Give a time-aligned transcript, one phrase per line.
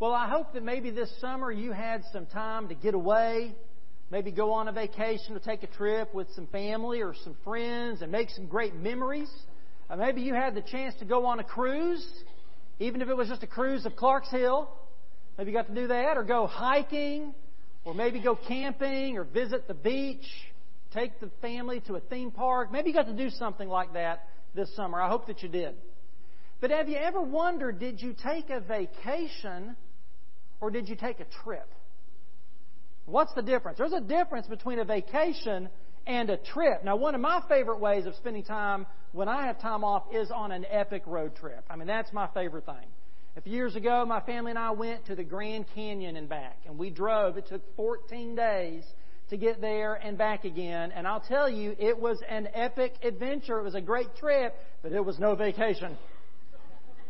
[0.00, 3.52] Well, I hope that maybe this summer you had some time to get away,
[4.12, 8.00] maybe go on a vacation or take a trip with some family or some friends
[8.00, 9.28] and make some great memories.
[9.90, 12.08] Uh, maybe you had the chance to go on a cruise,
[12.78, 14.70] even if it was just a cruise of Clarks Hill.
[15.36, 17.34] Maybe you got to do that, or go hiking,
[17.84, 20.26] or maybe go camping, or visit the beach,
[20.94, 22.70] take the family to a theme park.
[22.70, 25.02] Maybe you got to do something like that this summer.
[25.02, 25.74] I hope that you did.
[26.60, 29.74] But have you ever wondered, did you take a vacation
[30.60, 31.68] or did you take a trip?
[33.06, 33.78] What's the difference?
[33.78, 35.68] There's a difference between a vacation
[36.06, 36.84] and a trip.
[36.84, 40.30] Now, one of my favorite ways of spending time when I have time off is
[40.30, 41.64] on an epic road trip.
[41.70, 42.86] I mean, that's my favorite thing.
[43.36, 46.58] A few years ago, my family and I went to the Grand Canyon and back,
[46.66, 47.36] and we drove.
[47.36, 48.84] It took 14 days
[49.30, 50.92] to get there and back again.
[50.92, 53.58] And I'll tell you, it was an epic adventure.
[53.60, 55.96] It was a great trip, but it was no vacation.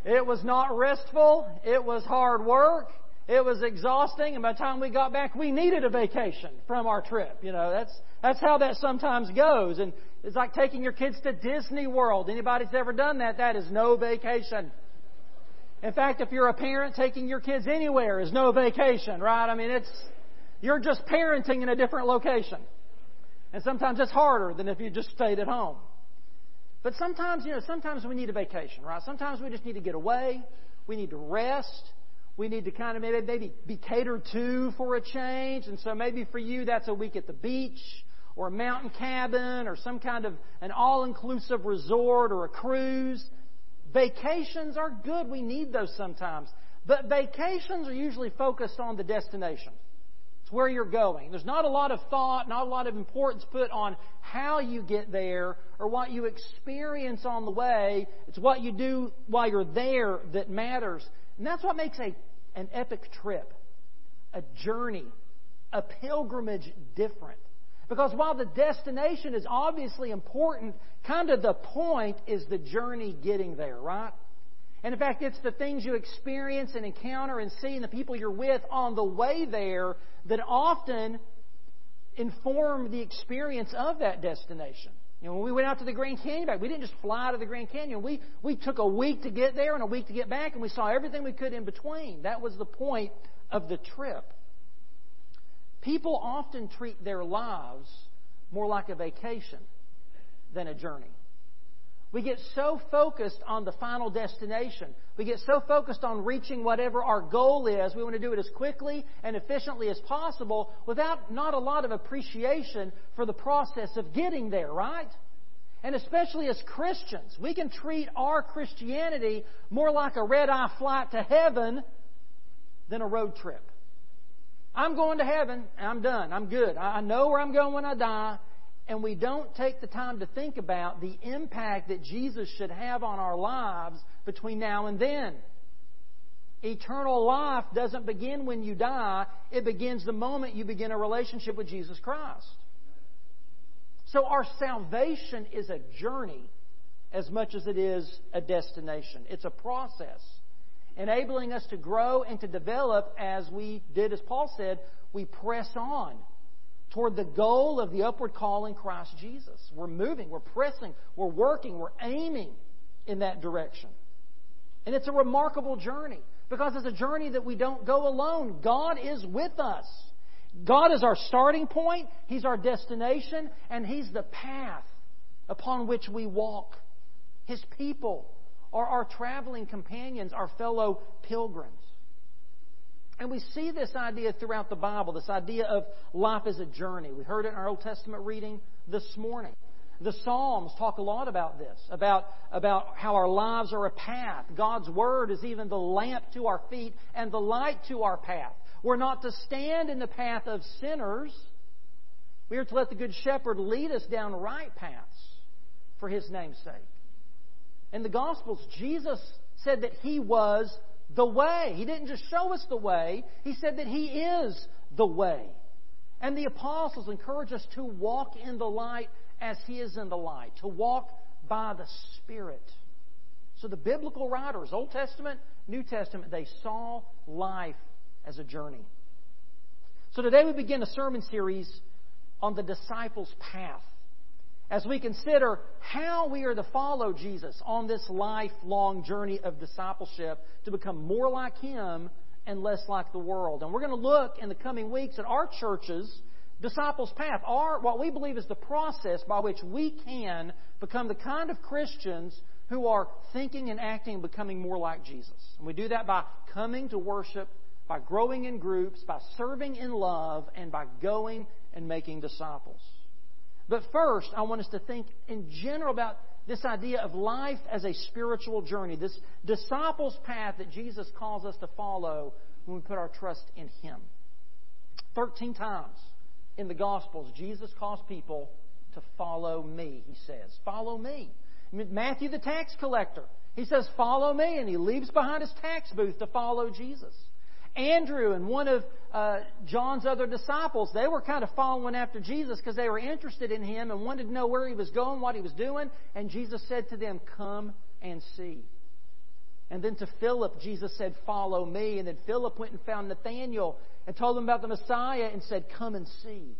[0.04, 1.48] It was not restful.
[1.64, 2.90] It was hard work.
[3.28, 6.86] It was exhausting, and by the time we got back, we needed a vacation from
[6.86, 7.38] our trip.
[7.42, 9.78] You know, that's that's how that sometimes goes.
[9.78, 9.92] And
[10.24, 12.30] it's like taking your kids to Disney World.
[12.30, 14.70] Anybody that's ever done that, that is no vacation.
[15.82, 19.48] In fact, if you're a parent, taking your kids anywhere is no vacation, right?
[19.48, 19.90] I mean, it's
[20.62, 22.58] you're just parenting in a different location.
[23.52, 25.76] And sometimes it's harder than if you just stayed at home.
[26.82, 29.02] But sometimes, you know, sometimes we need a vacation, right?
[29.04, 30.42] Sometimes we just need to get away.
[30.86, 31.90] We need to rest.
[32.38, 35.66] We need to kind of maybe, maybe be catered to for a change.
[35.66, 37.80] And so maybe for you, that's a week at the beach
[38.36, 43.22] or a mountain cabin or some kind of an all inclusive resort or a cruise.
[43.92, 45.28] Vacations are good.
[45.28, 46.48] We need those sometimes.
[46.86, 49.72] But vacations are usually focused on the destination.
[50.44, 51.32] It's where you're going.
[51.32, 54.82] There's not a lot of thought, not a lot of importance put on how you
[54.82, 58.06] get there or what you experience on the way.
[58.28, 61.04] It's what you do while you're there that matters.
[61.36, 62.14] And that's what makes a,
[62.58, 63.54] an epic trip,
[64.34, 65.06] a journey,
[65.72, 67.38] a pilgrimage different.
[67.88, 70.74] Because while the destination is obviously important,
[71.06, 74.12] kind of the point is the journey getting there, right?
[74.82, 78.16] And in fact, it's the things you experience and encounter and see and the people
[78.16, 79.96] you're with on the way there
[80.26, 81.20] that often
[82.16, 84.92] inform the experience of that destination.
[85.20, 87.38] You know, when we went out to the Grand Canyon we didn't just fly to
[87.38, 88.02] the Grand Canyon.
[88.02, 90.62] We, we took a week to get there and a week to get back, and
[90.62, 92.22] we saw everything we could in between.
[92.22, 93.12] That was the point
[93.50, 94.24] of the trip.
[95.80, 97.88] People often treat their lives
[98.52, 99.58] more like a vacation
[100.54, 101.10] than a journey.
[102.10, 104.94] We get so focused on the final destination.
[105.18, 107.94] We get so focused on reaching whatever our goal is.
[107.94, 111.84] We want to do it as quickly and efficiently as possible without not a lot
[111.84, 115.10] of appreciation for the process of getting there, right?
[115.82, 121.10] And especially as Christians, we can treat our Christianity more like a red eye flight
[121.10, 121.84] to heaven
[122.88, 123.62] than a road trip.
[124.74, 126.32] I'm going to heaven and I'm done.
[126.32, 126.76] I'm good.
[126.78, 128.38] I know where I'm going when I die
[128.88, 133.02] and we don't take the time to think about the impact that Jesus should have
[133.02, 135.34] on our lives between now and then.
[136.62, 141.54] Eternal life doesn't begin when you die, it begins the moment you begin a relationship
[141.54, 142.46] with Jesus Christ.
[144.06, 146.50] So our salvation is a journey
[147.12, 149.22] as much as it is a destination.
[149.28, 150.20] It's a process
[150.96, 154.80] enabling us to grow and to develop as we did, as Paul said,
[155.12, 156.16] we press on
[156.90, 159.60] toward the goal of the upward call in Christ Jesus.
[159.74, 162.50] We're moving, we're pressing, we're working, we're aiming
[163.06, 163.90] in that direction.
[164.86, 168.60] And it's a remarkable journey because it's a journey that we don't go alone.
[168.62, 169.84] God is with us.
[170.64, 174.84] God is our starting point, He's our destination, and He's the path
[175.48, 176.76] upon which we walk.
[177.44, 178.30] His people
[178.72, 181.82] are our traveling companions, our fellow pilgrims.
[183.18, 187.10] And we see this idea throughout the Bible, this idea of life as a journey.
[187.12, 189.52] We heard it in our Old Testament reading this morning.
[190.00, 194.44] The Psalms talk a lot about this, about, about how our lives are a path.
[194.56, 198.52] God's Word is even the lamp to our feet and the light to our path.
[198.84, 201.34] We're not to stand in the path of sinners.
[202.48, 204.94] We are to let the Good Shepherd lead us down right paths
[205.98, 206.74] for His name's sake.
[207.92, 209.18] In the Gospels, Jesus
[209.64, 210.72] said that He was
[211.14, 211.72] the way.
[211.74, 214.66] He didn't just show us the way, He said that He is
[214.96, 215.42] the way.
[216.20, 219.08] And the apostles encourage us to walk in the light
[219.40, 221.10] as He is in the light, to walk
[221.48, 222.62] by the Spirit.
[223.60, 227.76] So the biblical writers, Old Testament, New Testament, they saw life
[228.24, 228.84] as a journey.
[230.12, 231.68] So today we begin a sermon series
[232.40, 233.82] on the disciples' path
[234.70, 240.38] as we consider how we are to follow Jesus on this lifelong journey of discipleship
[240.64, 242.10] to become more like Him
[242.46, 243.62] and less like the world.
[243.62, 246.20] And we're going to look in the coming weeks at our church's
[246.60, 251.14] disciples' path, our, what we believe is the process by which we can become the
[251.14, 252.38] kind of Christians
[252.68, 255.32] who are thinking and acting and becoming more like Jesus.
[255.58, 257.48] And we do that by coming to worship,
[257.86, 262.80] by growing in groups, by serving in love, and by going and making disciples.
[263.68, 266.16] But first, I want us to think in general about
[266.46, 271.54] this idea of life as a spiritual journey, this disciples' path that Jesus calls us
[271.60, 272.32] to follow
[272.64, 274.00] when we put our trust in Him.
[275.14, 275.98] Thirteen times
[276.56, 278.50] in the Gospels, Jesus calls people
[278.94, 280.50] to follow me, he says.
[280.64, 281.30] Follow me.
[281.72, 283.24] Matthew, the tax collector,
[283.54, 287.12] he says, Follow me, and he leaves behind his tax booth to follow Jesus.
[287.78, 292.58] Andrew and one of uh, John's other disciples, they were kind of following after Jesus
[292.58, 295.34] because they were interested in him and wanted to know where he was going, what
[295.34, 295.90] he was doing.
[296.14, 297.72] And Jesus said to them, Come
[298.02, 298.64] and see.
[299.70, 301.98] And then to Philip, Jesus said, Follow me.
[301.98, 305.66] And then Philip went and found Nathanael and told him about the Messiah and said,
[305.78, 306.56] Come and see.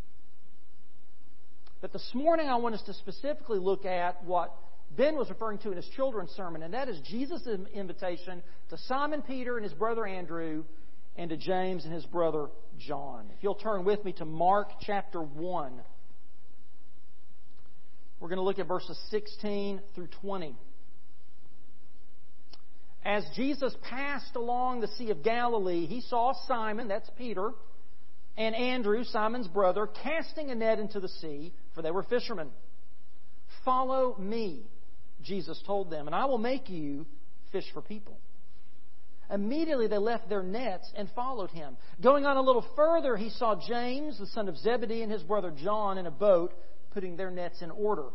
[1.80, 4.54] But this morning, I want us to specifically look at what
[4.96, 9.22] Ben was referring to in his children's sermon, and that is Jesus' invitation to Simon
[9.22, 10.64] Peter and his brother Andrew
[11.18, 12.46] and to James and his brother
[12.78, 13.26] John.
[13.36, 15.72] If you'll turn with me to Mark chapter 1,
[18.20, 20.56] we're going to look at verses 16 through 20.
[23.04, 27.50] As Jesus passed along the Sea of Galilee, he saw Simon, that's Peter,
[28.36, 32.50] and Andrew, Simon's brother, casting a net into the sea, for they were fishermen.
[33.64, 34.62] Follow me,
[35.22, 37.06] Jesus told them, and I will make you
[37.50, 38.18] fish for people.
[39.30, 41.76] Immediately they left their nets and followed him.
[42.02, 45.50] Going on a little further, he saw James, the son of Zebedee, and his brother
[45.50, 46.54] John in a boat
[46.92, 48.06] putting their nets in order.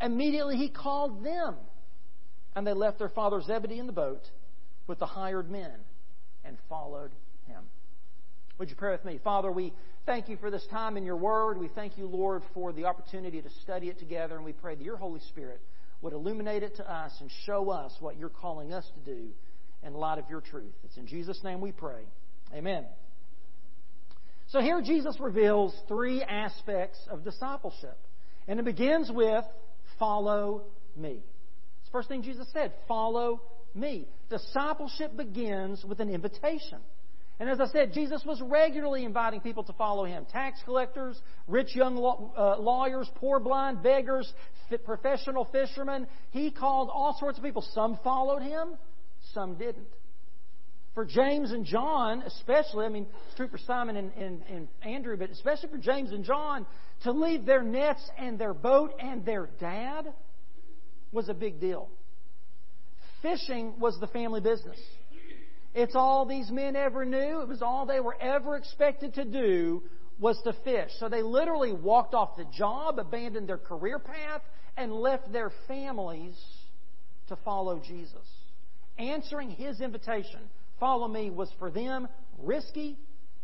[0.00, 1.56] Immediately he called them,
[2.54, 4.22] and they left their father Zebedee in the boat
[4.86, 5.72] with the hired men
[6.44, 7.10] and followed
[7.48, 7.64] him.
[8.58, 9.18] Would you pray with me?
[9.24, 9.72] Father, we
[10.06, 11.58] thank you for this time in your word.
[11.58, 14.84] We thank you, Lord, for the opportunity to study it together, and we pray that
[14.84, 15.60] your Holy Spirit
[16.02, 19.30] would illuminate it to us and show us what you're calling us to do
[19.82, 20.74] in light of your truth.
[20.84, 22.02] It's in Jesus' name we pray.
[22.54, 22.84] Amen.
[24.48, 27.98] So here Jesus reveals three aspects of discipleship.
[28.48, 29.44] And it begins with
[29.98, 30.64] follow
[30.96, 31.22] me.
[31.80, 33.40] It's the first thing Jesus said follow
[33.74, 34.06] me.
[34.30, 36.78] Discipleship begins with an invitation.
[37.38, 41.74] And as I said, Jesus was regularly inviting people to follow him tax collectors, rich
[41.74, 44.32] young uh, lawyers, poor blind beggars,
[44.84, 46.06] professional fishermen.
[46.30, 47.62] He called all sorts of people.
[47.74, 48.78] Some followed him,
[49.36, 49.86] some didn't.
[50.94, 55.14] For James and John, especially, I mean, it's true for Simon and, and, and Andrew,
[55.18, 56.64] but especially for James and John,
[57.02, 60.14] to leave their nets and their boat and their dad
[61.12, 61.90] was a big deal.
[63.20, 64.78] Fishing was the family business.
[65.74, 67.42] It's all these men ever knew.
[67.42, 69.82] It was all they were ever expected to do
[70.18, 70.90] was to fish.
[70.98, 74.40] So they literally walked off the job, abandoned their career path,
[74.78, 76.34] and left their families
[77.28, 78.24] to follow Jesus
[78.98, 80.40] answering his invitation,
[80.78, 82.08] follow me, was for them
[82.38, 82.98] risky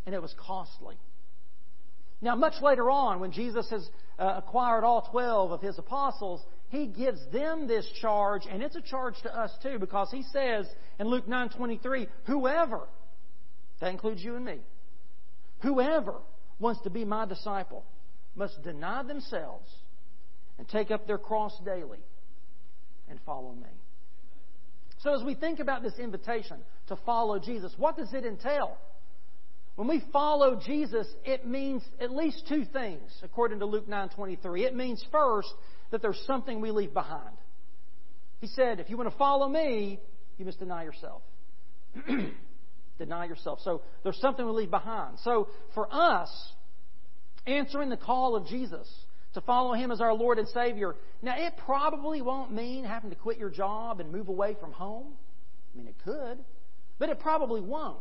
[0.06, 0.96] and it was costly.
[2.20, 3.88] Now, much later on, when Jesus has
[4.18, 8.80] uh, acquired all 12 of his apostles, he gives them this charge, and it's a
[8.80, 10.66] charge to us too, because he says
[10.98, 12.88] in Luke 9:23, "Whoever,
[13.80, 14.60] that includes you and me,
[15.60, 16.14] whoever
[16.60, 17.84] wants to be my disciple
[18.36, 19.68] must deny themselves
[20.58, 22.00] and take up their cross daily
[23.08, 23.81] and follow me."
[25.02, 28.76] So, as we think about this invitation to follow Jesus, what does it entail?
[29.74, 34.64] When we follow Jesus, it means at least two things, according to Luke 9:23.
[34.64, 35.52] It means first
[35.90, 37.36] that there's something we leave behind.
[38.40, 40.00] He said, if you want to follow me,
[40.36, 41.22] you must deny yourself.
[42.98, 43.60] deny yourself.
[43.62, 45.18] So there's something we leave behind.
[45.20, 46.30] So for us,
[47.46, 48.88] answering the call of Jesus
[49.34, 50.94] to follow Him as our Lord and Savior.
[51.22, 55.14] Now, it probably won't mean having to quit your job and move away from home.
[55.72, 56.38] I mean, it could,
[56.98, 57.98] but it probably won't.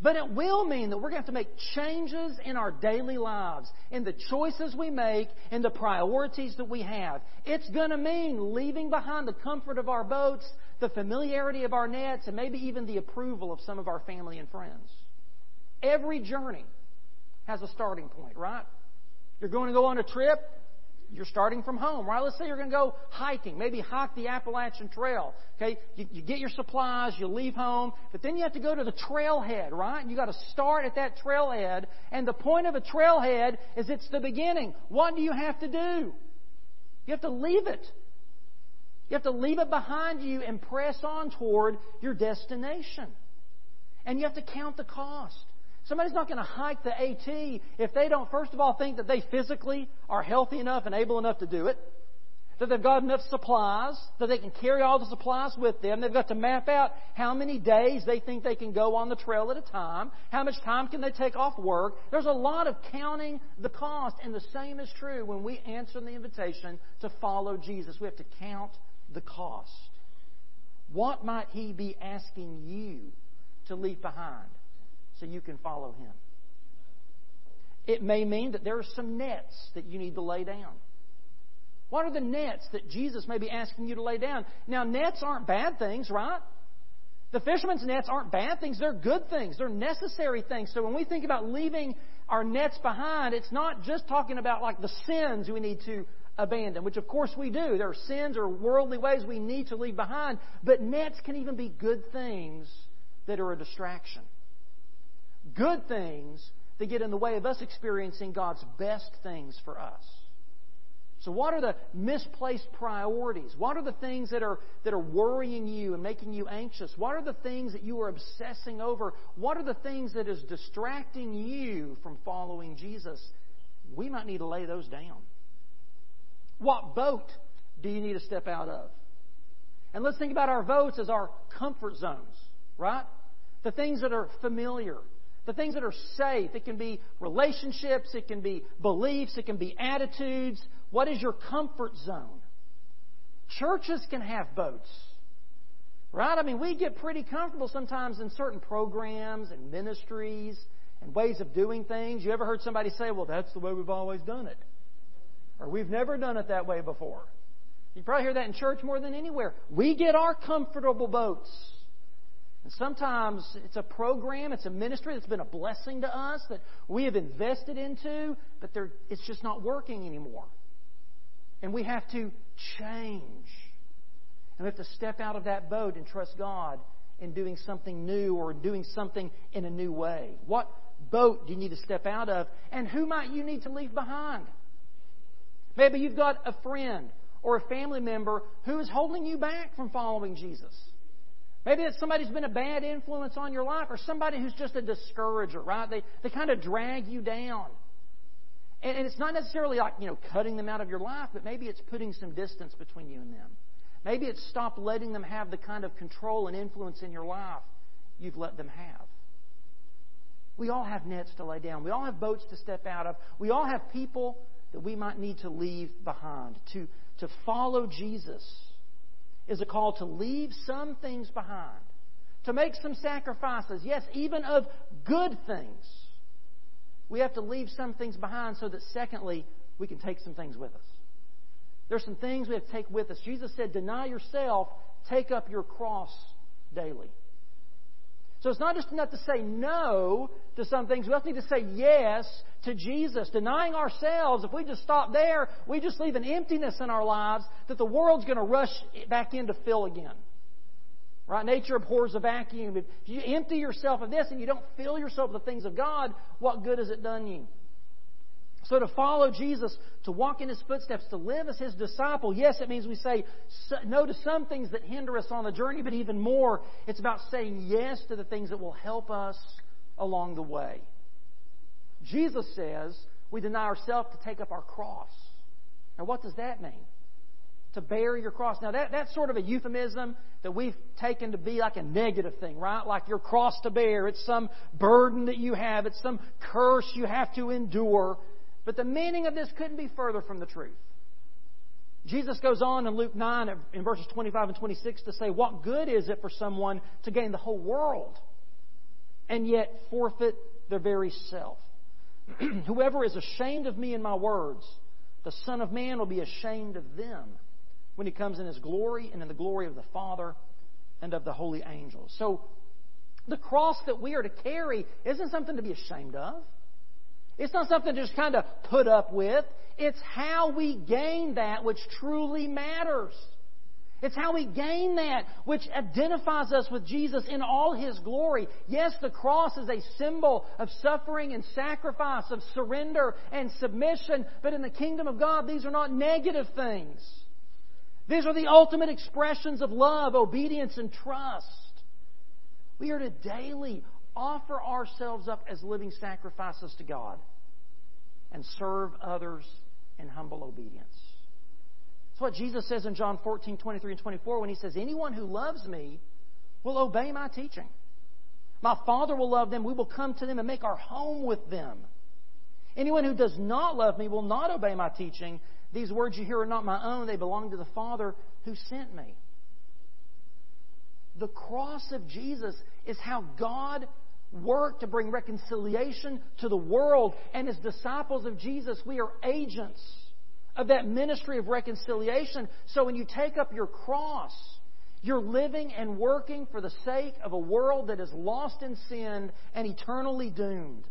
[0.00, 3.16] But it will mean that we're going to have to make changes in our daily
[3.16, 7.22] lives, in the choices we make, in the priorities that we have.
[7.46, 10.46] It's going to mean leaving behind the comfort of our boats,
[10.80, 14.38] the familiarity of our nets, and maybe even the approval of some of our family
[14.38, 14.90] and friends.
[15.82, 16.66] Every journey
[17.46, 18.66] has a starting point, right?
[19.40, 20.38] You're going to go on a trip,
[21.12, 22.22] you're starting from home, right?
[22.22, 25.34] Let's say you're going to go hiking, maybe hike the Appalachian Trail.
[25.60, 28.74] Okay, you, you, get your supplies, you leave home, but then you have to go
[28.74, 30.00] to the trailhead, right?
[30.00, 31.84] And you got to start at that trailhead.
[32.10, 34.74] And the point of a trailhead is it's the beginning.
[34.88, 36.12] What do you have to do?
[37.06, 37.86] You have to leave it.
[39.08, 43.06] You have to leave it behind you and press on toward your destination.
[44.04, 45.36] And you have to count the cost.
[45.88, 49.06] Somebody's not going to hike the AT if they don't, first of all, think that
[49.06, 51.78] they physically are healthy enough and able enough to do it,
[52.58, 56.00] that they've got enough supplies, that they can carry all the supplies with them.
[56.00, 59.16] They've got to map out how many days they think they can go on the
[59.16, 61.94] trail at a time, how much time can they take off work.
[62.10, 66.00] There's a lot of counting the cost, and the same is true when we answer
[66.00, 67.98] the invitation to follow Jesus.
[68.00, 68.72] We have to count
[69.14, 69.70] the cost.
[70.92, 73.12] What might He be asking you
[73.68, 74.48] to leave behind?
[75.20, 76.12] So you can follow Him.
[77.86, 80.72] It may mean that there are some nets that you need to lay down.
[81.88, 84.44] What are the nets that Jesus may be asking you to lay down?
[84.66, 86.40] Now, nets aren't bad things, right?
[87.32, 89.58] The fisherman's nets aren't bad things, they're good things.
[89.58, 90.70] They're necessary things.
[90.74, 91.94] So when we think about leaving
[92.28, 96.06] our nets behind, it's not just talking about like the sins we need to
[96.38, 97.78] abandon, which of course we do.
[97.78, 101.56] There are sins or worldly ways we need to leave behind, but nets can even
[101.56, 102.68] be good things
[103.26, 104.22] that are a distraction
[105.56, 110.02] good things that get in the way of us experiencing God's best things for us.
[111.20, 113.52] So, what are the misplaced priorities?
[113.58, 116.92] What are the things that are, that are worrying you and making you anxious?
[116.96, 119.14] What are the things that you are obsessing over?
[119.34, 123.20] What are the things that is distracting you from following Jesus?
[123.96, 125.16] We might need to lay those down.
[126.58, 127.30] What boat
[127.82, 128.90] do you need to step out of?
[129.94, 132.36] And let's think about our votes as our comfort zones,
[132.76, 133.04] right?
[133.62, 134.98] The things that are familiar,
[135.46, 136.50] the things that are safe.
[136.54, 140.60] It can be relationships, it can be beliefs, it can be attitudes.
[140.90, 142.40] What is your comfort zone?
[143.58, 144.88] Churches can have boats.
[146.12, 146.36] Right?
[146.38, 150.58] I mean, we get pretty comfortable sometimes in certain programs and ministries
[151.02, 152.24] and ways of doing things.
[152.24, 154.56] You ever heard somebody say, well, that's the way we've always done it?
[155.60, 157.24] Or we've never done it that way before.
[157.94, 159.54] You probably hear that in church more than anywhere.
[159.70, 161.50] We get our comfortable boats.
[162.66, 166.58] And sometimes it's a program, it's a ministry that's been a blessing to us that
[166.88, 168.70] we have invested into, but
[169.08, 170.46] it's just not working anymore.
[171.62, 172.32] And we have to
[172.76, 173.46] change.
[174.58, 176.80] And we have to step out of that boat and trust God
[177.20, 180.30] in doing something new or doing something in a new way.
[180.48, 180.68] What
[181.12, 182.48] boat do you need to step out of?
[182.72, 184.44] And who might you need to leave behind?
[185.76, 187.10] Maybe you've got a friend
[187.44, 190.74] or a family member who is holding you back from following Jesus.
[191.66, 194.76] Maybe it's somebody who's been a bad influence on your life or somebody who's just
[194.76, 195.90] a discourager, right?
[195.90, 197.66] They, they kind of drag you down.
[198.84, 201.44] And, and it's not necessarily like, you know, cutting them out of your life, but
[201.44, 203.50] maybe it's putting some distance between you and them.
[204.04, 207.62] Maybe it's stop letting them have the kind of control and influence in your life
[208.20, 209.06] you've let them have.
[210.56, 211.82] We all have nets to lay down.
[211.82, 213.16] We all have boats to step out of.
[213.40, 214.38] We all have people
[214.72, 216.86] that we might need to leave behind, to,
[217.18, 218.42] to follow Jesus
[219.48, 221.80] is a call to leave some things behind,
[222.44, 224.66] to make some sacrifices, yes, even of
[225.04, 225.84] good things.
[227.08, 229.46] We have to leave some things behind so that, secondly,
[229.78, 230.82] we can take some things with us.
[231.88, 233.18] There's some things we have to take with us.
[233.24, 234.68] Jesus said, Deny yourself,
[235.08, 236.10] take up your cross
[236.74, 237.08] daily.
[238.40, 241.06] So it's not just enough to say no to some things.
[241.06, 242.26] We also need to say yes
[242.64, 243.28] to Jesus.
[243.30, 247.44] Denying ourselves, if we just stop there, we just leave an emptiness in our lives
[247.68, 248.72] that the world's going to rush
[249.08, 250.12] back in to fill again.
[251.26, 251.44] Right?
[251.44, 252.76] Nature abhors a vacuum.
[252.76, 255.76] If you empty yourself of this and you don't fill yourself with the things of
[255.76, 257.48] God, what good has it done you?
[258.68, 262.60] So to follow Jesus, to walk in his footsteps, to live as his disciple, yes,
[262.60, 263.24] it means we say
[263.86, 267.20] no to some things that hinder us on the journey, but even more, it's about
[267.30, 269.36] saying yes to the things that will help us
[269.98, 270.80] along the way.
[272.04, 272.96] Jesus says
[273.30, 275.10] we deny ourselves to take up our cross.
[275.98, 276.72] Now, what does that mean?
[277.74, 278.56] To bear your cross.
[278.62, 282.34] Now, that, that's sort of a euphemism that we've taken to be like a negative
[282.40, 282.86] thing, right?
[282.86, 284.08] Like your cross to bear.
[284.08, 286.20] It's some burden that you have, it's some
[286.52, 288.18] curse you have to endure.
[288.66, 290.76] But the meaning of this couldn't be further from the truth.
[292.04, 295.88] Jesus goes on in Luke 9, in verses 25 and 26, to say, What good
[295.88, 298.18] is it for someone to gain the whole world
[299.28, 300.34] and yet forfeit
[300.68, 301.58] their very self?
[302.66, 304.64] Whoever is ashamed of me and my words,
[305.24, 307.24] the Son of Man will be ashamed of them
[307.94, 310.34] when he comes in his glory and in the glory of the Father
[311.02, 312.14] and of the holy angels.
[312.18, 312.42] So,
[313.28, 316.42] the cross that we are to carry isn't something to be ashamed of.
[317.38, 319.44] It's not something to just kind of put up with.
[319.78, 323.12] It's how we gain that which truly matters.
[324.02, 328.46] It's how we gain that which identifies us with Jesus in all His glory.
[328.68, 334.52] Yes, the cross is a symbol of suffering and sacrifice, of surrender and submission, but
[334.52, 337.00] in the kingdom of God, these are not negative things.
[338.08, 341.46] These are the ultimate expressions of love, obedience, and trust.
[342.78, 343.82] We are to daily
[344.16, 347.18] offer ourselves up as living sacrifices to God
[348.32, 349.44] and serve others
[349.98, 350.94] in humble obedience.
[352.10, 355.24] That's what Jesus says in John 14, 23 and 24 when he says, Anyone who
[355.24, 356.00] loves me
[356.64, 357.68] will obey my teaching.
[358.62, 359.64] My Father will love them.
[359.64, 361.78] We will come to them and make our home with them.
[362.76, 365.40] Anyone who does not love me will not obey my teaching.
[365.72, 368.94] These words you hear are not my own, they belong to the Father who sent
[368.94, 369.14] me.
[371.18, 372.54] The cross of Jesus
[372.86, 373.88] is how God
[374.32, 377.14] worked to bring reconciliation to the world.
[377.34, 379.80] And as disciples of Jesus, we are agents
[380.56, 382.48] of that ministry of reconciliation.
[382.66, 384.32] So when you take up your cross,
[385.02, 389.30] you're living and working for the sake of a world that is lost in sin
[389.54, 390.84] and eternally doomed.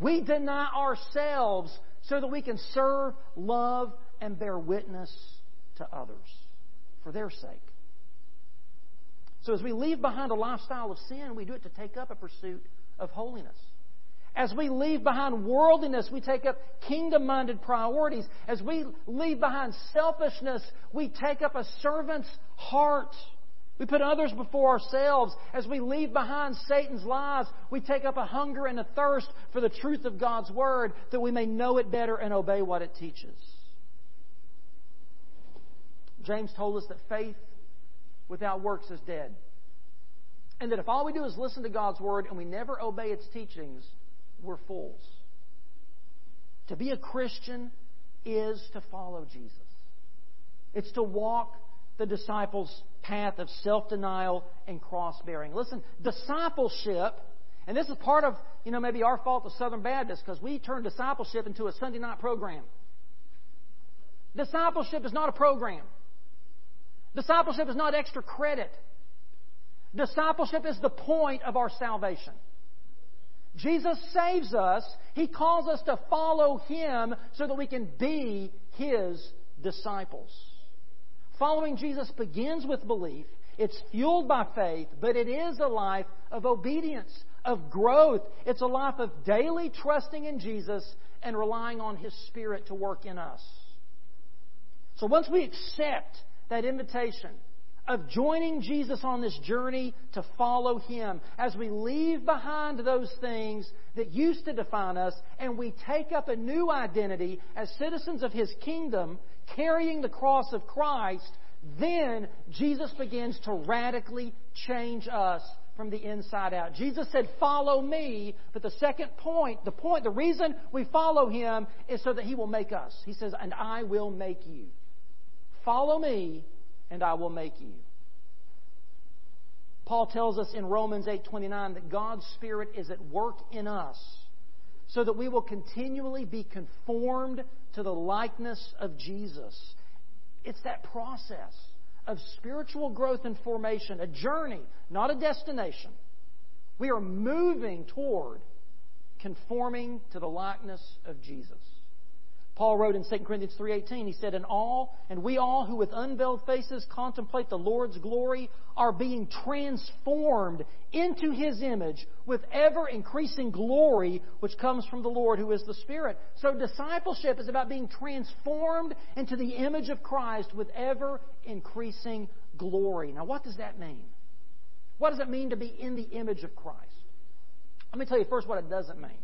[0.00, 5.10] We deny ourselves so that we can serve, love, and bear witness
[5.76, 6.16] to others
[7.02, 7.71] for their sake.
[9.42, 12.10] So as we leave behind a lifestyle of sin, we do it to take up
[12.10, 12.64] a pursuit
[12.98, 13.56] of holiness.
[14.34, 16.56] As we leave behind worldliness, we take up
[16.88, 18.24] kingdom minded priorities.
[18.48, 23.14] As we leave behind selfishness, we take up a servant's heart.
[23.78, 25.34] We put others before ourselves.
[25.52, 29.60] As we leave behind Satan's lies, we take up a hunger and a thirst for
[29.60, 32.92] the truth of God's Word that we may know it better and obey what it
[32.98, 33.34] teaches.
[36.22, 37.36] James told us that faith
[38.32, 39.34] without works is dead.
[40.58, 43.08] And that if all we do is listen to God's Word and we never obey
[43.08, 43.84] its teachings,
[44.42, 45.00] we're fools.
[46.68, 47.70] To be a Christian
[48.24, 49.52] is to follow Jesus.
[50.72, 51.56] It's to walk
[51.98, 55.52] the disciples' path of self denial and cross bearing.
[55.52, 57.12] Listen, discipleship,
[57.66, 60.58] and this is part of, you know, maybe our fault as Southern Baptists because we
[60.58, 62.62] turned discipleship into a Sunday night program.
[64.34, 65.82] Discipleship is not a program.
[67.14, 68.70] Discipleship is not extra credit.
[69.94, 72.32] Discipleship is the point of our salvation.
[73.56, 74.82] Jesus saves us.
[75.14, 79.22] He calls us to follow Him so that we can be His
[79.62, 80.30] disciples.
[81.38, 83.26] Following Jesus begins with belief.
[83.58, 87.12] It's fueled by faith, but it is a life of obedience,
[87.44, 88.22] of growth.
[88.46, 90.82] It's a life of daily trusting in Jesus
[91.22, 93.42] and relying on His Spirit to work in us.
[94.96, 96.16] So once we accept
[96.52, 97.30] that invitation
[97.88, 103.66] of joining Jesus on this journey to follow Him as we leave behind those things
[103.96, 108.32] that used to define us and we take up a new identity as citizens of
[108.32, 109.18] His kingdom,
[109.56, 111.32] carrying the cross of Christ,
[111.80, 114.34] then Jesus begins to radically
[114.66, 115.40] change us
[115.74, 116.74] from the inside out.
[116.74, 118.34] Jesus said, Follow me.
[118.52, 122.34] But the second point, the point, the reason we follow him is so that he
[122.34, 122.92] will make us.
[123.06, 124.66] He says, And I will make you.
[125.64, 126.44] Follow me,
[126.90, 127.72] and I will make you.
[129.84, 133.98] Paul tells us in Romans 8:29 that God's spirit is at work in us
[134.88, 137.44] so that we will continually be conformed
[137.74, 139.74] to the likeness of Jesus.
[140.44, 141.54] It's that process
[142.06, 145.90] of spiritual growth and formation, a journey, not a destination.
[146.78, 148.40] We are moving toward
[149.20, 151.58] conforming to the likeness of Jesus.
[152.54, 155.90] Paul wrote in 2 Corinthians 3:18, he said, "And all, and we all who with
[155.92, 163.50] unveiled faces contemplate the Lord's glory are being transformed into his image with ever increasing
[163.50, 167.88] glory which comes from the Lord who is the Spirit." So discipleship is about being
[167.88, 173.12] transformed into the image of Christ with ever increasing glory.
[173.12, 174.04] Now, what does that mean?
[174.98, 176.78] What does it mean to be in the image of Christ?
[177.92, 179.18] Let me tell you first what it doesn't mean.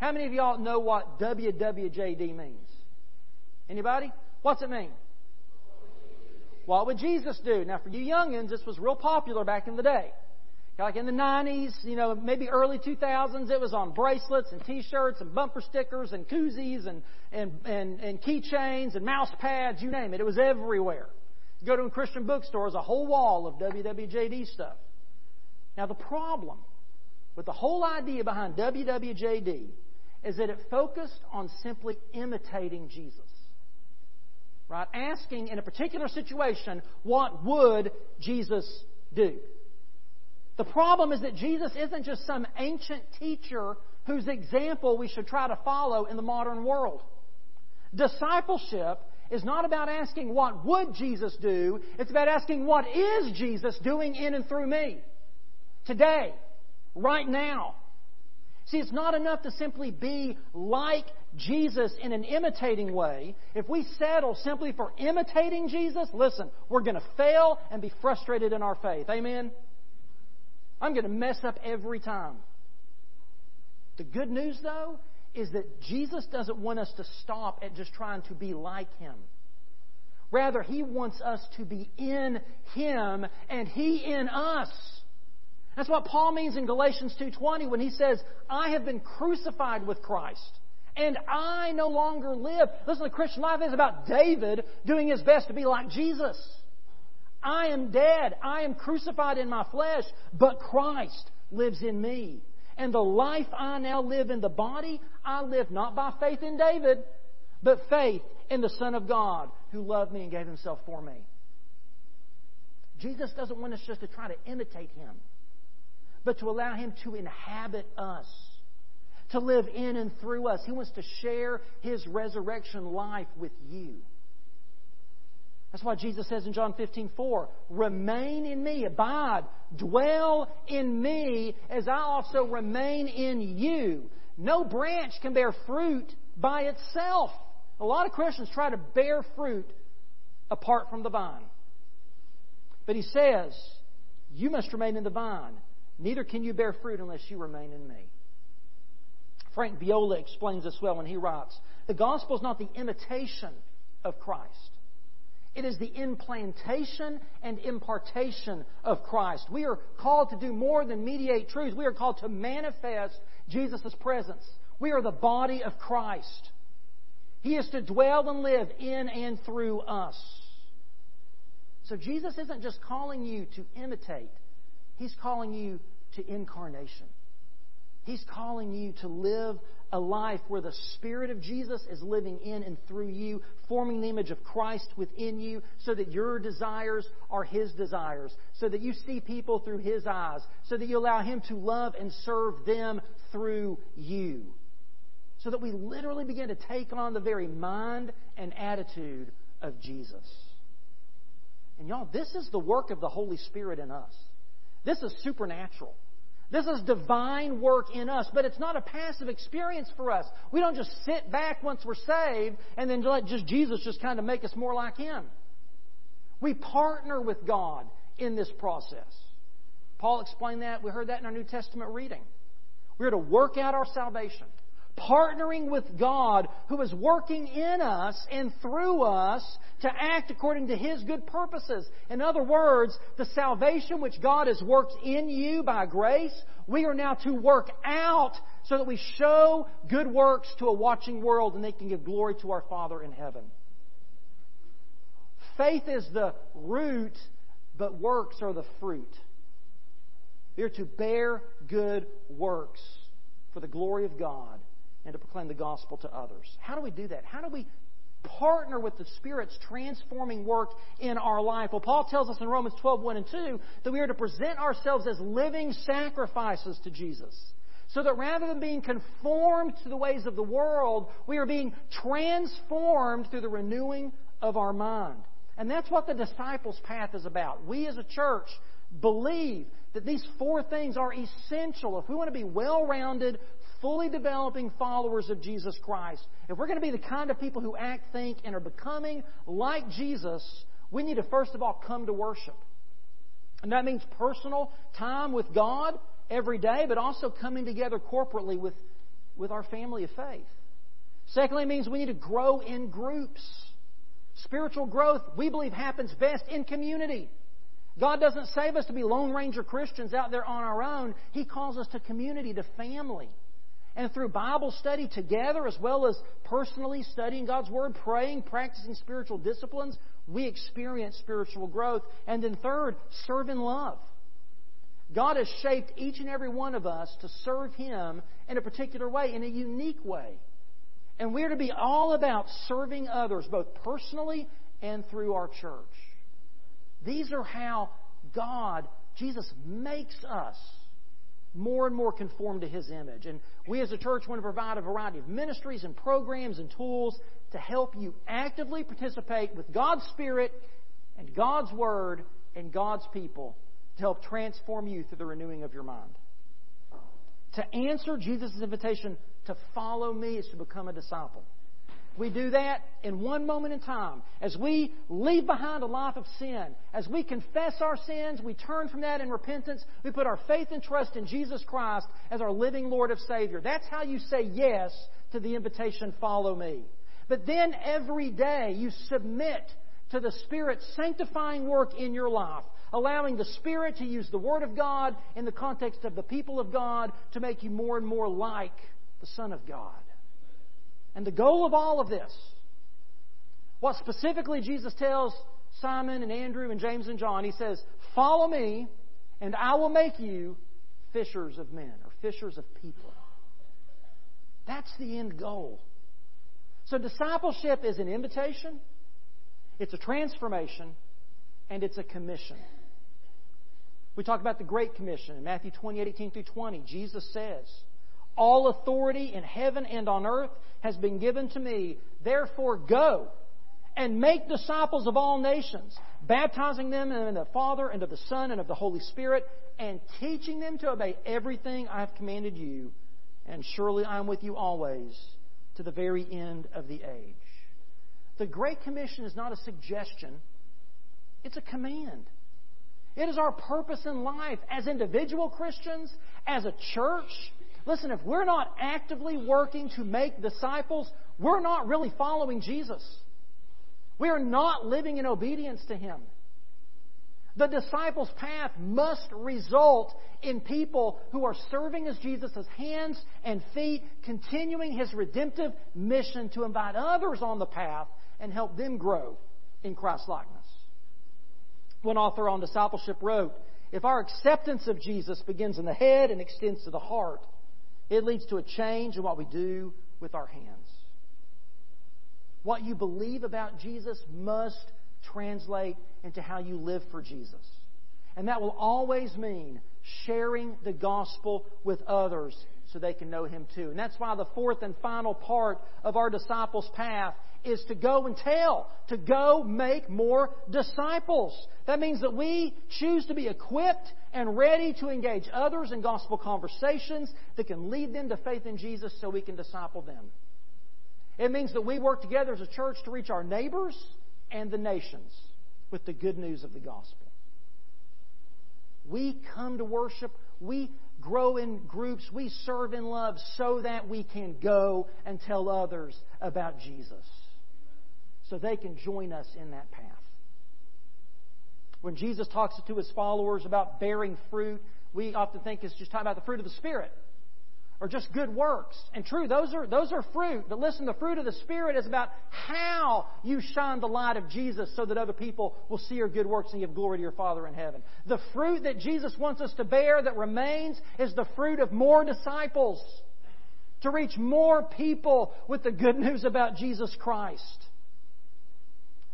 [0.00, 2.68] How many of y'all know what WWJD means?
[3.68, 4.10] Anybody?
[4.42, 4.90] What's it mean?
[6.64, 7.64] What would Jesus do?
[7.64, 10.12] Now, for you youngins, this was real popular back in the day.
[10.78, 15.20] Like in the 90s, you know, maybe early 2000s, it was on bracelets and t-shirts
[15.20, 20.14] and bumper stickers and koozies and, and, and, and keychains and mouse pads, you name
[20.14, 20.20] it.
[20.20, 21.08] It was everywhere.
[21.60, 24.76] You go to a Christian bookstore, there's a whole wall of WWJD stuff.
[25.76, 26.56] Now, the problem
[27.36, 29.68] with the whole idea behind WWJD
[30.24, 33.26] is that it focused on simply imitating Jesus.
[34.68, 34.86] Right?
[34.94, 39.38] Asking in a particular situation, what would Jesus do?
[40.56, 45.48] The problem is that Jesus isn't just some ancient teacher whose example we should try
[45.48, 47.02] to follow in the modern world.
[47.94, 53.78] Discipleship is not about asking what would Jesus do, it's about asking what is Jesus
[53.82, 54.98] doing in and through me
[55.86, 56.34] today,
[56.94, 57.74] right now.
[58.70, 61.06] See, it's not enough to simply be like
[61.36, 63.34] Jesus in an imitating way.
[63.54, 68.52] If we settle simply for imitating Jesus, listen, we're going to fail and be frustrated
[68.52, 69.10] in our faith.
[69.10, 69.50] Amen?
[70.80, 72.36] I'm going to mess up every time.
[73.98, 75.00] The good news, though,
[75.34, 79.14] is that Jesus doesn't want us to stop at just trying to be like Him.
[80.30, 82.40] Rather, He wants us to be in
[82.74, 84.70] Him and He in us.
[85.76, 90.02] That's what Paul means in Galatians 2:20 when he says, "I have been crucified with
[90.02, 90.58] Christ,
[90.96, 95.48] and I no longer live." Listen, the Christian life is about David doing his best
[95.48, 96.62] to be like Jesus.
[97.42, 98.36] I am dead.
[98.42, 102.42] I am crucified in my flesh, but Christ lives in me.
[102.76, 106.56] And the life I now live in the body, I live not by faith in
[106.56, 107.04] David,
[107.62, 111.24] but faith in the Son of God who loved me and gave himself for me.
[112.98, 115.20] Jesus doesn't want us just to try to imitate him,
[116.24, 118.26] but to allow him to inhabit us,
[119.30, 120.60] to live in and through us.
[120.66, 123.96] He wants to share his resurrection life with you.
[125.72, 129.44] That's why Jesus says in John 15, 4, remain in me, abide,
[129.76, 134.10] dwell in me as I also remain in you.
[134.36, 137.30] No branch can bear fruit by itself.
[137.78, 139.66] A lot of Christians try to bear fruit
[140.50, 141.44] apart from the vine.
[142.84, 143.56] But he says,
[144.32, 145.54] You must remain in the vine.
[146.00, 148.08] Neither can you bear fruit unless you remain in me.
[149.54, 153.50] Frank Viola explains this well when he writes The gospel is not the imitation
[154.04, 154.70] of Christ.
[155.54, 159.46] It is the implantation and impartation of Christ.
[159.50, 161.76] We are called to do more than mediate truths.
[161.76, 164.48] We are called to manifest Jesus' presence.
[164.78, 166.50] We are the body of Christ.
[167.40, 170.16] He is to dwell and live in and through us.
[171.84, 174.30] So Jesus isn't just calling you to imitate,
[174.96, 175.80] He's calling you
[176.16, 177.06] to incarnation.
[178.04, 179.58] He's calling you to live
[179.92, 184.08] a life where the Spirit of Jesus is living in and through you, forming the
[184.08, 188.92] image of Christ within you, so that your desires are His desires, so that you
[189.06, 193.00] see people through His eyes, so that you allow Him to love and serve them
[193.32, 194.54] through you.
[195.42, 200.24] So that we literally begin to take on the very mind and attitude of Jesus.
[201.78, 204.12] And y'all, this is the work of the Holy Spirit in us.
[204.84, 205.94] This is supernatural.
[206.50, 210.26] This is divine work in us, but it's not a passive experience for us.
[210.50, 214.18] We don't just sit back once we're saved and then let just Jesus just kind
[214.18, 215.24] of make us more like Him.
[216.40, 217.86] We partner with God
[218.18, 219.06] in this process.
[219.98, 220.82] Paul explained that.
[220.82, 222.22] We heard that in our New Testament reading.
[222.98, 224.46] We're to work out our salvation
[224.96, 229.42] partnering with God who is working in us and through us
[229.80, 231.88] to act according to His good purposes.
[232.10, 236.34] In other words, the salvation which God has worked in you by grace,
[236.66, 241.22] we are now to work out so that we show good works to a watching
[241.22, 243.42] world and they can give glory to our Father in heaven.
[245.56, 247.16] Faith is the root,
[247.76, 249.14] but works are the fruit.
[250.56, 252.80] We are to bear good works
[253.54, 254.58] for the glory of God
[255.04, 256.46] and to proclaim the gospel to others.
[256.60, 257.24] How do we do that?
[257.24, 257.66] How do we
[258.22, 261.70] partner with the Spirit's transforming work in our life?
[261.72, 264.58] Well, Paul tells us in Romans 12, 1 and 2 that we are to present
[264.58, 267.34] ourselves as living sacrifices to Jesus.
[267.88, 271.74] So that rather than being conformed to the ways of the world, we are being
[272.02, 275.18] transformed through the renewing of our mind.
[275.58, 277.66] And that's what the disciples' path is about.
[277.66, 278.46] We as a church
[279.00, 283.40] believe that these four things are essential if we want to be well rounded,
[283.80, 287.62] fully developing followers of Jesus Christ, if we're going to be the kind of people
[287.62, 290.42] who act, think, and are becoming like Jesus,
[290.90, 292.56] we need to first of all come to worship.
[293.62, 295.98] And that means personal time with God
[296.30, 298.74] every day, but also coming together corporately with,
[299.36, 300.46] with our family of faith.
[301.28, 303.42] Secondly, it means we need to grow in groups.
[304.44, 307.30] Spiritual growth, we believe, happens best in community.
[307.98, 311.14] God doesn't save us to be Lone Ranger Christians out there on our own.
[311.32, 313.28] He calls us to community, to family.
[313.96, 319.38] And through Bible study together, as well as personally studying God's Word, praying, practicing spiritual
[319.38, 319.96] disciplines,
[320.28, 322.02] we experience spiritual growth.
[322.26, 323.98] And then, third, serve in love.
[325.14, 329.08] God has shaped each and every one of us to serve Him in a particular
[329.08, 330.38] way, in a unique way.
[331.18, 334.48] And we're to be all about serving others, both personally
[334.80, 335.84] and through our church.
[337.04, 337.90] These are how
[338.34, 340.56] God, Jesus, makes us
[341.54, 343.26] more and more conformed to His image.
[343.26, 346.72] And we as a church want to provide a variety of ministries and programs and
[346.76, 347.18] tools
[347.52, 350.52] to help you actively participate with God's Spirit
[351.18, 352.22] and God's Word
[352.54, 353.56] and God's people
[353.96, 356.10] to help transform you through the renewing of your mind.
[357.54, 361.42] To answer Jesus' invitation to follow me is to become a disciple.
[362.20, 364.20] We do that in one moment in time.
[364.42, 368.90] As we leave behind a life of sin, as we confess our sins, we turn
[368.90, 372.52] from that in repentance, we put our faith and trust in Jesus Christ as our
[372.52, 373.62] living Lord of Savior.
[373.62, 374.92] That's how you say yes
[375.32, 376.82] to the invitation, follow me.
[377.26, 379.62] But then every day you submit
[380.10, 384.62] to the Spirit's sanctifying work in your life, allowing the Spirit to use the Word
[384.62, 388.06] of God in the context of the people of God to make you more and
[388.06, 388.76] more like
[389.22, 389.94] the Son of God.
[391.14, 392.32] And the goal of all of this,
[393.80, 395.34] what specifically Jesus tells
[395.80, 397.80] Simon and Andrew and James and John, he says,
[398.14, 398.88] Follow me,
[399.40, 400.56] and I will make you
[401.12, 403.12] fishers of men or fishers of people.
[404.66, 405.80] That's the end goal.
[406.86, 408.80] So, discipleship is an invitation,
[409.78, 410.94] it's a transformation,
[411.68, 412.56] and it's a commission.
[414.16, 416.82] We talk about the Great Commission in Matthew 28 18 through 20.
[416.86, 417.64] Jesus says,
[418.40, 420.48] All authority in heaven and on earth
[420.80, 421.98] has been given to me.
[422.24, 423.28] Therefore, go
[423.98, 425.94] and make disciples of all nations,
[426.26, 429.46] baptizing them in the Father and of the Son and of the Holy Spirit,
[429.78, 432.92] and teaching them to obey everything I have commanded you.
[433.44, 435.14] And surely I am with you always
[435.74, 437.34] to the very end of the age.
[438.38, 440.32] The Great Commission is not a suggestion,
[441.44, 442.24] it's a command.
[443.16, 446.10] It is our purpose in life as individual Christians,
[446.46, 447.52] as a church.
[447.86, 453.02] Listen, if we're not actively working to make disciples, we're not really following Jesus.
[454.18, 456.20] We are not living in obedience to Him.
[457.56, 464.02] The disciples' path must result in people who are serving as Jesus' hands and feet,
[464.24, 469.36] continuing His redemptive mission to invite others on the path and help them grow
[469.82, 470.64] in Christ likeness.
[472.02, 473.52] One author on discipleship wrote
[473.92, 477.40] If our acceptance of Jesus begins in the head and extends to the heart,
[478.10, 480.66] it leads to a change in what we do with our hands.
[482.62, 484.92] What you believe about Jesus must
[485.32, 487.54] translate into how you live for Jesus.
[488.36, 489.80] And that will always mean
[490.26, 492.56] sharing the gospel with others
[492.92, 493.90] so they can know Him too.
[493.90, 498.26] And that's why the fourth and final part of our disciples' path is to go
[498.26, 501.66] and tell, to go make more disciples.
[501.86, 506.38] That means that we choose to be equipped and ready to engage others in gospel
[506.38, 510.30] conversations that can lead them to faith in Jesus so we can disciple them.
[511.38, 513.96] It means that we work together as a church to reach our neighbors
[514.50, 515.32] and the nations
[515.90, 517.26] with the good news of the gospel.
[519.08, 524.22] We come to worship, we grow in groups, we serve in love so that we
[524.22, 527.24] can go and tell others about Jesus
[528.50, 530.04] so they can join us in that path.
[532.02, 534.82] When Jesus talks to his followers about bearing fruit,
[535.14, 537.12] we often think it's just talking about the fruit of the Spirit
[538.00, 538.96] or just good works.
[539.12, 540.64] And true, those are, those are fruit.
[540.68, 544.48] But listen, the fruit of the Spirit is about how you shine the light of
[544.48, 547.32] Jesus so that other people will see your good works and give glory to your
[547.32, 548.02] Father in heaven.
[548.26, 552.24] The fruit that Jesus wants us to bear that remains is the fruit of more
[552.24, 553.04] disciples.
[554.02, 557.84] To reach more people with the good news about Jesus Christ.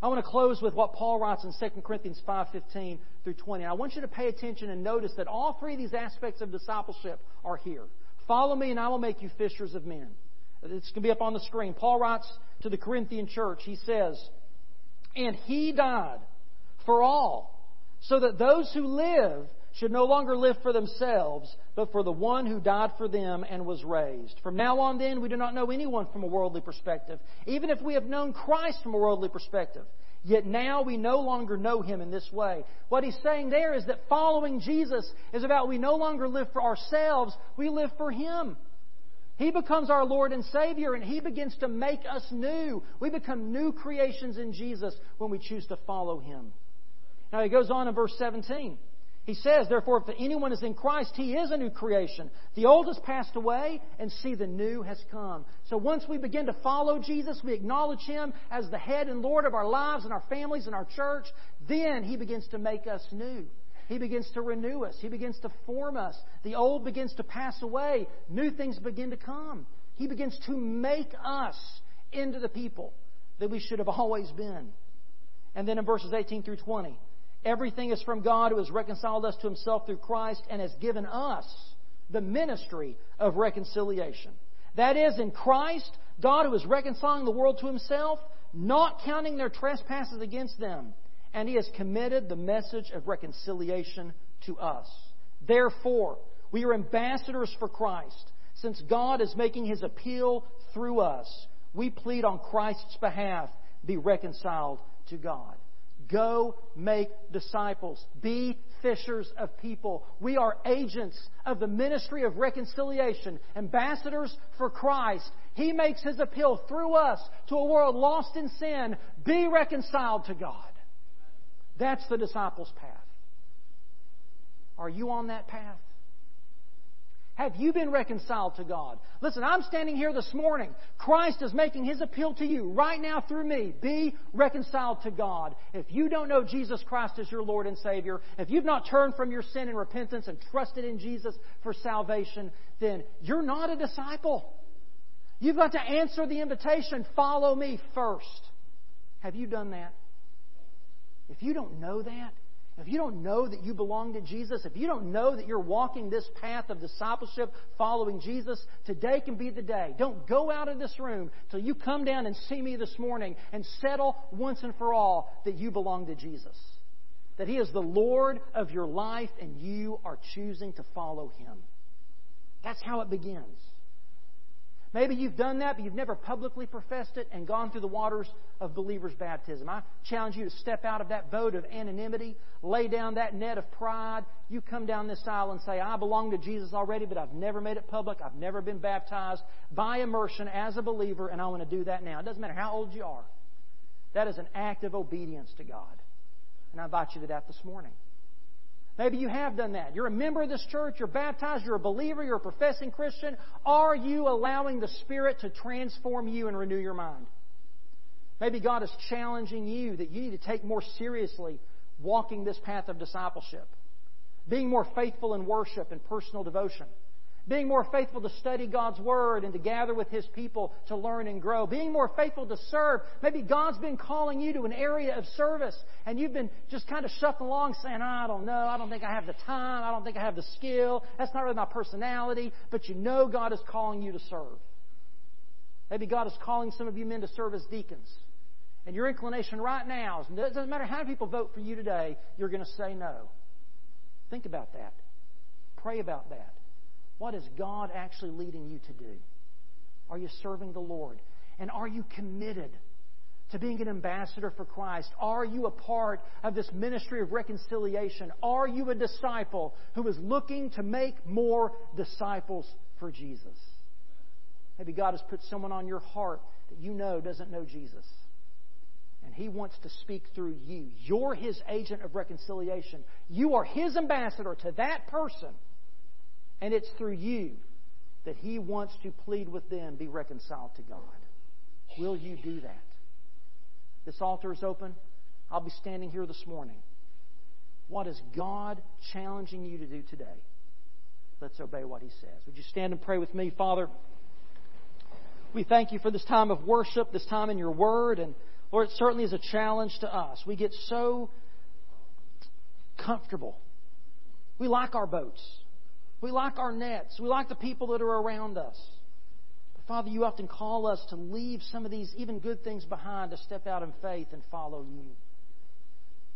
[0.03, 3.65] I want to close with what Paul writes in 2 Corinthians 5:15 through 20.
[3.65, 6.53] I want you to pay attention and notice that all three of these aspects of
[6.53, 7.85] discipleship are here.
[8.29, 10.09] Follow me and I will make you fishers of men.
[10.63, 11.75] It's going to be up on the screen.
[11.75, 12.31] Paul writes
[12.63, 13.63] to the Corinthian church.
[13.63, 14.23] He says,
[15.15, 16.21] "And he died
[16.85, 17.59] for all,
[18.01, 19.47] so that those who live
[19.79, 23.67] should no longer live for themselves, but for the one who died for them and
[23.67, 24.35] was raised.
[24.43, 27.81] From now on, then, we do not know anyone from a worldly perspective, even if
[27.83, 29.85] we have known Christ from a worldly perspective.
[30.25, 32.65] Yet now we no longer know him in this way.
[32.89, 36.63] What he's saying there is that following Jesus is about we no longer live for
[36.63, 38.57] ourselves, we live for him.
[39.37, 42.83] He becomes our Lord and Savior, and He begins to make us new.
[43.01, 46.53] We become new creations in Jesus when we choose to follow Him.
[47.33, 48.79] Now, he goes on in verse 17.
[49.27, 52.31] He says, therefore, if anyone is in Christ, he is a new creation.
[52.55, 55.45] The old has passed away, and see, the new has come.
[55.69, 59.45] So once we begin to follow Jesus, we acknowledge him as the head and Lord
[59.45, 61.25] of our lives and our families and our church,
[61.69, 63.47] then he begins to make us new.
[63.89, 64.95] He begins to renew us.
[65.01, 66.17] He begins to form us.
[66.45, 68.07] The old begins to pass away.
[68.29, 69.67] New things begin to come.
[69.97, 71.57] He begins to make us
[72.13, 72.95] into the people
[73.41, 74.69] that we should have always been.
[75.57, 76.97] And then in verses 18 through 20,
[77.47, 81.07] Everything is from God who has reconciled us to himself through Christ and has given
[81.07, 81.47] us
[82.11, 84.33] the ministry of reconciliation.
[84.75, 88.19] That is, in Christ, God who is reconciling the world to himself,
[88.53, 90.93] not counting their trespasses against them.
[91.35, 94.13] And he has committed the message of reconciliation
[94.47, 94.89] to us.
[95.47, 96.19] Therefore,
[96.51, 101.47] we are ambassadors for Christ, since God is making his appeal through us.
[101.75, 103.51] we plead on Christ's behalf
[103.85, 104.81] be reconciled
[105.11, 105.55] to God.
[106.11, 108.05] Go make disciples.
[108.21, 110.05] Be fishers of people.
[110.21, 115.29] We are agents of the ministry of reconciliation, ambassadors for Christ.
[115.55, 118.97] He makes his appeal through us to a world lost in sin.
[119.25, 120.71] Be reconciled to God.
[121.79, 122.93] That's the disciples' path.
[124.79, 125.79] Are you on that path?
[127.37, 128.99] Have you been reconciled to God?
[129.21, 130.75] Listen, I'm standing here this morning.
[130.97, 133.75] Christ is making his appeal to you right now through me.
[133.83, 135.55] Be reconciled to God.
[135.75, 139.17] If you don't know Jesus Christ as your Lord and Savior, if you've not turned
[139.17, 143.77] from your sin in repentance and trusted in Jesus for salvation, then you're not a
[143.77, 144.55] disciple.
[145.39, 148.49] You've got to answer the invitation follow me first.
[149.19, 149.93] Have you done that?
[151.29, 152.33] If you don't know that,
[152.79, 155.59] if you don't know that you belong to Jesus, if you don't know that you're
[155.59, 159.95] walking this path of discipleship following Jesus, today can be the day.
[159.99, 163.35] Don't go out of this room till you come down and see me this morning
[163.53, 166.57] and settle once and for all that you belong to Jesus.
[167.39, 171.57] That He is the Lord of your life and you are choosing to follow Him.
[172.63, 173.59] That's how it begins.
[174.97, 178.27] Maybe you've done that, but you've never publicly professed it and gone through the waters
[178.63, 179.69] of believer's baptism.
[179.69, 183.59] I challenge you to step out of that boat of anonymity, lay down that net
[183.59, 184.25] of pride.
[184.49, 187.61] You come down this aisle and say, I belong to Jesus already, but I've never
[187.61, 188.21] made it public.
[188.25, 192.03] I've never been baptized by immersion as a believer, and I want to do that
[192.03, 192.21] now.
[192.21, 193.25] It doesn't matter how old you are.
[194.15, 196.01] That is an act of obedience to God.
[196.73, 197.93] And I invite you to that this morning.
[198.99, 199.95] Maybe you have done that.
[199.95, 203.37] You're a member of this church, you're baptized, you're a believer, you're a professing Christian.
[203.65, 207.27] Are you allowing the Spirit to transform you and renew your mind?
[208.41, 211.59] Maybe God is challenging you that you need to take more seriously
[212.01, 213.69] walking this path of discipleship,
[214.49, 216.87] being more faithful in worship and personal devotion
[217.49, 221.29] being more faithful to study God's Word and to gather with His people to learn
[221.29, 223.03] and grow, being more faithful to serve.
[223.23, 227.05] Maybe God's been calling you to an area of service and you've been just kind
[227.05, 229.93] of shuffling along saying, I don't know, I don't think I have the time, I
[229.93, 233.53] don't think I have the skill, that's not really my personality, but you know God
[233.53, 234.59] is calling you to serve.
[235.91, 238.09] Maybe God is calling some of you men to serve as deacons.
[238.87, 241.77] And your inclination right now is, it doesn't matter how many people vote for you
[241.77, 243.31] today, you're going to say no.
[244.31, 244.95] Think about that.
[245.77, 246.55] Pray about that.
[247.19, 249.17] What is God actually leading you to do?
[250.11, 251.21] Are you serving the Lord?
[251.59, 252.71] And are you committed
[253.53, 255.09] to being an ambassador for Christ?
[255.19, 258.33] Are you a part of this ministry of reconciliation?
[258.43, 262.67] Are you a disciple who is looking to make more disciples
[262.99, 263.57] for Jesus?
[264.79, 268.05] Maybe God has put someone on your heart that you know doesn't know Jesus.
[269.25, 270.89] And He wants to speak through you.
[270.99, 273.05] You're His agent of reconciliation.
[273.29, 275.49] You are His ambassador to that person
[276.61, 277.53] and it's through you
[278.25, 281.01] that He wants to plead with them, be reconciled to God.
[281.99, 282.83] Will you do that?
[284.05, 284.95] This altar is open.
[285.51, 286.77] I'll be standing here this morning.
[287.89, 290.25] What is God challenging you to do today?
[291.41, 292.41] Let's obey what He says.
[292.47, 293.89] Would you stand and pray with me, Father?
[295.55, 298.35] We thank you for this time of worship, this time in your word, and
[298.73, 300.43] Lord, it certainly is a challenge to us.
[300.47, 301.31] We get so
[302.99, 303.57] comfortable.
[304.59, 305.43] We like our boats.
[306.27, 307.21] We like our nets.
[307.21, 308.77] We like the people that are around us.
[309.77, 313.31] But Father, you often call us to leave some of these even good things behind
[313.31, 315.05] to step out in faith and follow you.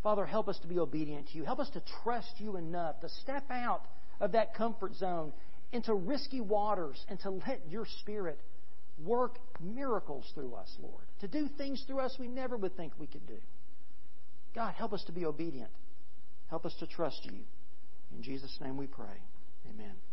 [0.04, 1.44] Father, help us to be obedient to you.
[1.44, 3.82] Help us to trust you enough to step out
[4.20, 5.32] of that comfort zone
[5.72, 8.38] into risky waters and to let your Spirit
[9.04, 11.02] work miracles through us, Lord.
[11.22, 13.38] To do things through us we never would think we could do.
[14.54, 15.72] God, help us to be obedient.
[16.48, 17.40] Help us to trust you.
[18.16, 19.18] In Jesus' name we pray.
[19.68, 20.09] Amen.